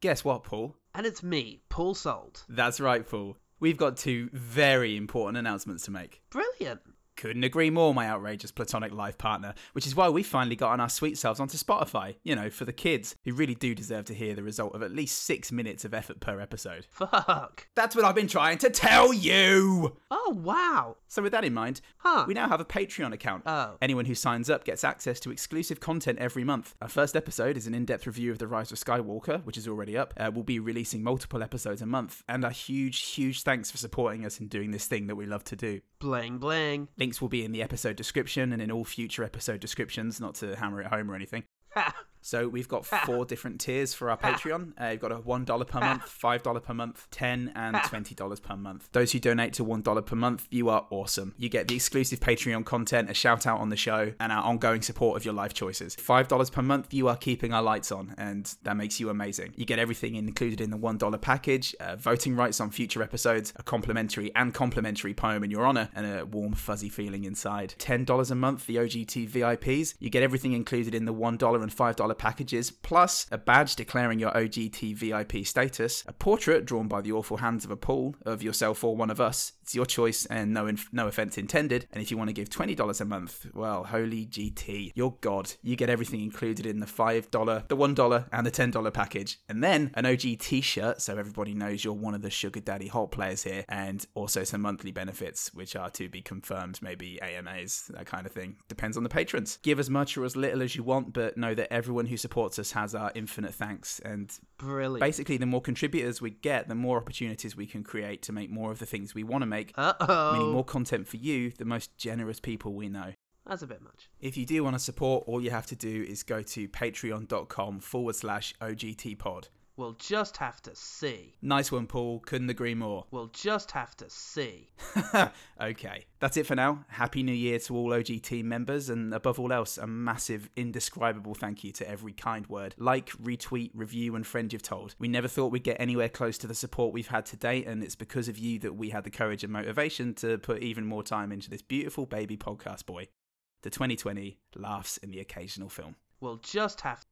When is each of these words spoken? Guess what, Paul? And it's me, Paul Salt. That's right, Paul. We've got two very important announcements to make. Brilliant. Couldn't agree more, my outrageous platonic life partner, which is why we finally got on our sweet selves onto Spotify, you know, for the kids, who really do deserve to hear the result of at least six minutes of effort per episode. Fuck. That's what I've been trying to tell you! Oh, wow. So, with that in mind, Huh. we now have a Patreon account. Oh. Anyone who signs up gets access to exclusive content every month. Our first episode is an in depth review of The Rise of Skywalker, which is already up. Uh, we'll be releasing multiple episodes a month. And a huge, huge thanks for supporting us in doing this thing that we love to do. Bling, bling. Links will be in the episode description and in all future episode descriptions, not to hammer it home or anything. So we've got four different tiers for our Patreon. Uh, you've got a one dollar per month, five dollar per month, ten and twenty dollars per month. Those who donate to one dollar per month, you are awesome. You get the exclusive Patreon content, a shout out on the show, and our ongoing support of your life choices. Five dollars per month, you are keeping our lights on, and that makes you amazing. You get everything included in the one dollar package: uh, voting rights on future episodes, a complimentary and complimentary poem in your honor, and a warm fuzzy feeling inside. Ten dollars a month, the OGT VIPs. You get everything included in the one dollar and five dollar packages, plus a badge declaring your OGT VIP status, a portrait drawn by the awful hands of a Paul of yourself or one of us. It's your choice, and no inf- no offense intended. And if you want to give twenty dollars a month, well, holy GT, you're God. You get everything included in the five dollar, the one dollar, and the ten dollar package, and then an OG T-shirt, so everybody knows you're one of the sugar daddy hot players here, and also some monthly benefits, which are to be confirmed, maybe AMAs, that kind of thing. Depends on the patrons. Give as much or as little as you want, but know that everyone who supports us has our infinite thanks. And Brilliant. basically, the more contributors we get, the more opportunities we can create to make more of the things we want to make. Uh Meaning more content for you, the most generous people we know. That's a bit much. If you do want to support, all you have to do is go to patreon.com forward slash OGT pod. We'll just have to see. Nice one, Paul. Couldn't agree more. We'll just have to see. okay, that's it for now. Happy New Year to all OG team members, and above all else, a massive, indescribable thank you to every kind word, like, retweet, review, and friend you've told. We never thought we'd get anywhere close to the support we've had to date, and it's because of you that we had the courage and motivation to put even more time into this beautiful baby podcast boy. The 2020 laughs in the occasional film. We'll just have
Guess 0.00 0.24
what, 0.24 0.44
Paul? 0.44 0.76
And 0.94 1.04
it's 1.04 1.22
me, 1.22 1.60
Paul 1.68 1.94
Salt. 1.94 2.44
That's 2.48 2.80
right, 2.80 3.06
Paul. 3.06 3.36
We've 3.60 3.76
got 3.76 3.98
two 3.98 4.30
very 4.32 4.96
important 4.96 5.36
announcements 5.36 5.84
to 5.84 5.90
make. 5.90 6.22
Brilliant. 6.30 6.80
Couldn't 7.20 7.44
agree 7.44 7.68
more, 7.68 7.92
my 7.92 8.08
outrageous 8.08 8.50
platonic 8.50 8.92
life 8.94 9.18
partner, 9.18 9.52
which 9.74 9.86
is 9.86 9.94
why 9.94 10.08
we 10.08 10.22
finally 10.22 10.56
got 10.56 10.72
on 10.72 10.80
our 10.80 10.88
sweet 10.88 11.18
selves 11.18 11.38
onto 11.38 11.58
Spotify, 11.58 12.14
you 12.24 12.34
know, 12.34 12.48
for 12.48 12.64
the 12.64 12.72
kids, 12.72 13.14
who 13.26 13.34
really 13.34 13.54
do 13.54 13.74
deserve 13.74 14.06
to 14.06 14.14
hear 14.14 14.34
the 14.34 14.42
result 14.42 14.74
of 14.74 14.82
at 14.82 14.90
least 14.90 15.18
six 15.22 15.52
minutes 15.52 15.84
of 15.84 15.92
effort 15.92 16.18
per 16.20 16.40
episode. 16.40 16.86
Fuck. 16.90 17.68
That's 17.74 17.94
what 17.94 18.06
I've 18.06 18.14
been 18.14 18.26
trying 18.26 18.56
to 18.58 18.70
tell 18.70 19.12
you! 19.12 19.98
Oh, 20.10 20.34
wow. 20.42 20.96
So, 21.08 21.20
with 21.20 21.32
that 21.32 21.44
in 21.44 21.52
mind, 21.52 21.82
Huh. 21.98 22.24
we 22.26 22.32
now 22.32 22.48
have 22.48 22.60
a 22.60 22.64
Patreon 22.64 23.12
account. 23.12 23.42
Oh. 23.44 23.76
Anyone 23.82 24.06
who 24.06 24.14
signs 24.14 24.48
up 24.48 24.64
gets 24.64 24.82
access 24.82 25.20
to 25.20 25.30
exclusive 25.30 25.78
content 25.78 26.18
every 26.20 26.42
month. 26.42 26.74
Our 26.80 26.88
first 26.88 27.16
episode 27.16 27.58
is 27.58 27.66
an 27.66 27.74
in 27.74 27.84
depth 27.84 28.06
review 28.06 28.32
of 28.32 28.38
The 28.38 28.46
Rise 28.46 28.72
of 28.72 28.78
Skywalker, 28.78 29.44
which 29.44 29.58
is 29.58 29.68
already 29.68 29.94
up. 29.98 30.14
Uh, 30.16 30.30
we'll 30.32 30.42
be 30.44 30.58
releasing 30.58 31.02
multiple 31.02 31.42
episodes 31.42 31.82
a 31.82 31.86
month. 31.86 32.22
And 32.26 32.44
a 32.44 32.50
huge, 32.50 32.98
huge 33.10 33.42
thanks 33.42 33.70
for 33.70 33.76
supporting 33.76 34.24
us 34.24 34.40
in 34.40 34.48
doing 34.48 34.70
this 34.70 34.86
thing 34.86 35.06
that 35.08 35.16
we 35.16 35.26
love 35.26 35.44
to 35.44 35.56
do. 35.56 35.82
Bling, 35.98 36.38
bling. 36.38 36.88
Links 37.10 37.20
will 37.20 37.28
be 37.28 37.44
in 37.44 37.50
the 37.50 37.60
episode 37.60 37.96
description 37.96 38.52
and 38.52 38.62
in 38.62 38.70
all 38.70 38.84
future 38.84 39.24
episode 39.24 39.58
descriptions, 39.58 40.20
not 40.20 40.36
to 40.36 40.54
hammer 40.54 40.80
it 40.80 40.86
home 40.86 41.10
or 41.10 41.16
anything. 41.16 41.42
So 42.22 42.48
we've 42.48 42.68
got 42.68 42.86
four 43.06 43.24
different 43.24 43.60
tiers 43.60 43.94
for 43.94 44.10
our 44.10 44.16
Patreon. 44.16 44.72
Uh, 44.80 44.88
you've 44.88 45.00
got 45.00 45.12
a 45.12 45.16
one 45.16 45.44
dollar 45.44 45.64
per 45.64 45.80
month, 45.80 46.04
five 46.04 46.42
dollar 46.42 46.60
per 46.60 46.74
month, 46.74 47.08
ten 47.10 47.52
and 47.54 47.76
twenty 47.84 48.14
dollars 48.14 48.40
per 48.40 48.56
month. 48.56 48.88
Those 48.92 49.12
who 49.12 49.18
donate 49.18 49.52
to 49.54 49.64
one 49.64 49.82
dollar 49.82 50.02
per 50.02 50.16
month, 50.16 50.46
you 50.50 50.68
are 50.68 50.86
awesome. 50.90 51.34
You 51.38 51.48
get 51.48 51.68
the 51.68 51.74
exclusive 51.74 52.20
Patreon 52.20 52.64
content, 52.64 53.10
a 53.10 53.14
shout 53.14 53.46
out 53.46 53.60
on 53.60 53.68
the 53.68 53.76
show, 53.76 54.12
and 54.20 54.32
our 54.32 54.42
ongoing 54.42 54.82
support 54.82 55.16
of 55.16 55.24
your 55.24 55.34
life 55.34 55.54
choices. 55.54 55.94
Five 55.94 56.28
dollars 56.28 56.50
per 56.50 56.62
month, 56.62 56.92
you 56.92 57.08
are 57.08 57.16
keeping 57.16 57.52
our 57.52 57.62
lights 57.62 57.90
on, 57.92 58.14
and 58.18 58.54
that 58.62 58.76
makes 58.76 59.00
you 59.00 59.08
amazing. 59.10 59.54
You 59.56 59.64
get 59.64 59.78
everything 59.78 60.14
included 60.14 60.60
in 60.60 60.70
the 60.70 60.76
one 60.76 60.98
dollar 60.98 61.18
package: 61.18 61.74
uh, 61.80 61.96
voting 61.96 62.36
rights 62.36 62.60
on 62.60 62.70
future 62.70 63.02
episodes, 63.02 63.52
a 63.56 63.62
complimentary 63.62 64.30
and 64.34 64.52
complimentary 64.54 65.14
poem 65.14 65.44
in 65.44 65.50
your 65.50 65.64
honor, 65.64 65.88
and 65.94 66.06
a 66.06 66.26
warm 66.26 66.54
fuzzy 66.54 66.88
feeling 66.88 67.24
inside. 67.24 67.74
Ten 67.78 68.04
dollars 68.04 68.30
a 68.30 68.34
month, 68.34 68.66
the 68.66 68.76
OGT 68.76 69.28
VIPs. 69.28 69.94
You 69.98 70.10
get 70.10 70.22
everything 70.22 70.52
included 70.52 70.94
in 70.94 71.04
the 71.04 71.12
one 71.12 71.36
dollar 71.36 71.62
and 71.62 71.72
five 71.72 71.96
dollar 71.96 72.09
packages, 72.14 72.70
plus 72.70 73.26
a 73.30 73.38
badge 73.38 73.76
declaring 73.76 74.18
your 74.18 74.32
OGT 74.32 74.94
VIP 74.94 75.46
status, 75.46 76.04
a 76.06 76.12
portrait 76.12 76.64
drawn 76.64 76.88
by 76.88 77.00
the 77.00 77.12
awful 77.12 77.38
hands 77.38 77.64
of 77.64 77.70
a 77.70 77.76
Paul 77.76 78.16
of 78.24 78.42
yourself 78.42 78.84
or 78.84 78.96
one 78.96 79.10
of 79.10 79.20
us. 79.20 79.52
It's 79.62 79.74
your 79.74 79.86
choice, 79.86 80.26
and 80.26 80.52
no 80.52 80.66
inf- 80.66 80.88
no 80.92 81.06
offense 81.06 81.38
intended. 81.38 81.86
And 81.92 82.02
if 82.02 82.10
you 82.10 82.16
want 82.18 82.28
to 82.28 82.34
give 82.34 82.50
twenty 82.50 82.74
dollars 82.74 83.00
a 83.00 83.04
month, 83.04 83.46
well, 83.54 83.84
holy 83.84 84.26
GT, 84.26 84.92
you're 84.94 85.16
God. 85.20 85.52
You 85.62 85.76
get 85.76 85.90
everything 85.90 86.22
included 86.22 86.66
in 86.66 86.80
the 86.80 86.86
five 86.86 87.30
dollar, 87.30 87.64
the 87.68 87.76
one 87.76 87.94
dollar, 87.94 88.26
and 88.32 88.46
the 88.46 88.50
ten 88.50 88.70
dollar 88.70 88.90
package, 88.90 89.38
and 89.48 89.62
then 89.62 89.92
an 89.94 90.06
OG 90.06 90.38
T-shirt, 90.40 91.00
so 91.00 91.16
everybody 91.16 91.54
knows 91.54 91.84
you're 91.84 91.94
one 91.94 92.14
of 92.14 92.22
the 92.22 92.30
sugar 92.30 92.60
daddy 92.60 92.88
hot 92.88 93.12
players 93.12 93.44
here, 93.44 93.64
and 93.68 94.04
also 94.14 94.42
some 94.42 94.62
monthly 94.62 94.90
benefits, 94.90 95.54
which 95.54 95.76
are 95.76 95.90
to 95.90 96.08
be 96.08 96.20
confirmed, 96.20 96.80
maybe 96.82 97.20
AMAs, 97.22 97.90
that 97.94 98.06
kind 98.06 98.26
of 98.26 98.32
thing. 98.32 98.56
Depends 98.68 98.96
on 98.96 99.02
the 99.02 99.08
patrons. 99.08 99.58
Give 99.62 99.78
as 99.78 99.90
much 99.90 100.16
or 100.16 100.24
as 100.24 100.36
little 100.36 100.62
as 100.62 100.74
you 100.74 100.82
want, 100.82 101.12
but 101.12 101.36
know 101.36 101.54
that 101.54 101.72
everyone 101.72 101.99
who 102.06 102.16
supports 102.16 102.58
us 102.58 102.72
has 102.72 102.94
our 102.94 103.12
infinite 103.14 103.54
thanks. 103.54 103.98
And 104.00 104.32
Brilliant. 104.58 105.00
basically, 105.00 105.36
the 105.36 105.46
more 105.46 105.60
contributors 105.60 106.20
we 106.20 106.30
get, 106.30 106.68
the 106.68 106.74
more 106.74 106.96
opportunities 106.96 107.56
we 107.56 107.66
can 107.66 107.82
create 107.82 108.22
to 108.22 108.32
make 108.32 108.50
more 108.50 108.70
of 108.72 108.78
the 108.78 108.86
things 108.86 109.14
we 109.14 109.24
want 109.24 109.42
to 109.42 109.46
make. 109.46 109.72
Uh 109.76 110.32
Meaning 110.34 110.52
more 110.52 110.64
content 110.64 111.06
for 111.08 111.16
you, 111.16 111.50
the 111.50 111.64
most 111.64 111.96
generous 111.96 112.40
people 112.40 112.74
we 112.74 112.88
know. 112.88 113.12
That's 113.46 113.62
a 113.62 113.66
bit 113.66 113.82
much. 113.82 114.08
If 114.20 114.36
you 114.36 114.46
do 114.46 114.62
want 114.62 114.76
to 114.76 114.78
support, 114.80 115.24
all 115.26 115.40
you 115.40 115.50
have 115.50 115.66
to 115.66 115.76
do 115.76 116.04
is 116.08 116.22
go 116.22 116.42
to 116.42 116.68
patreon.com 116.68 117.80
forward 117.80 118.14
slash 118.14 118.54
OGT 118.60 119.18
pod. 119.18 119.48
We'll 119.80 119.94
just 119.94 120.36
have 120.36 120.60
to 120.64 120.76
see. 120.76 121.36
Nice 121.40 121.72
one, 121.72 121.86
Paul. 121.86 122.18
Couldn't 122.18 122.50
agree 122.50 122.74
more. 122.74 123.06
We'll 123.10 123.28
just 123.28 123.70
have 123.70 123.96
to 123.96 124.10
see. 124.10 124.68
okay, 125.58 126.04
that's 126.18 126.36
it 126.36 126.44
for 126.44 126.54
now. 126.54 126.84
Happy 126.88 127.22
New 127.22 127.32
Year 127.32 127.58
to 127.60 127.74
all 127.74 127.94
OG 127.94 128.20
team 128.20 128.46
members, 128.46 128.90
and 128.90 129.14
above 129.14 129.40
all 129.40 129.54
else, 129.54 129.78
a 129.78 129.86
massive, 129.86 130.50
indescribable 130.54 131.32
thank 131.32 131.64
you 131.64 131.72
to 131.72 131.88
every 131.88 132.12
kind 132.12 132.46
word, 132.46 132.74
like, 132.76 133.08
retweet, 133.12 133.70
review, 133.72 134.16
and 134.16 134.26
friend 134.26 134.52
you've 134.52 134.60
told. 134.60 134.94
We 134.98 135.08
never 135.08 135.28
thought 135.28 135.50
we'd 135.50 135.64
get 135.64 135.80
anywhere 135.80 136.10
close 136.10 136.36
to 136.38 136.46
the 136.46 136.54
support 136.54 136.92
we've 136.92 137.08
had 137.08 137.24
to 137.26 137.38
date, 137.38 137.66
and 137.66 137.82
it's 137.82 137.96
because 137.96 138.28
of 138.28 138.36
you 138.36 138.58
that 138.58 138.74
we 138.74 138.90
had 138.90 139.04
the 139.04 139.10
courage 139.10 139.44
and 139.44 139.50
motivation 139.50 140.12
to 140.16 140.36
put 140.36 140.62
even 140.62 140.84
more 140.84 141.02
time 141.02 141.32
into 141.32 141.48
this 141.48 141.62
beautiful 141.62 142.04
baby 142.04 142.36
podcast 142.36 142.84
boy. 142.84 143.08
The 143.62 143.70
2020 143.70 144.40
laughs 144.56 144.98
in 144.98 145.10
the 145.10 145.20
occasional 145.20 145.70
film. 145.70 145.96
We'll 146.20 146.36
just 146.36 146.82
have 146.82 147.08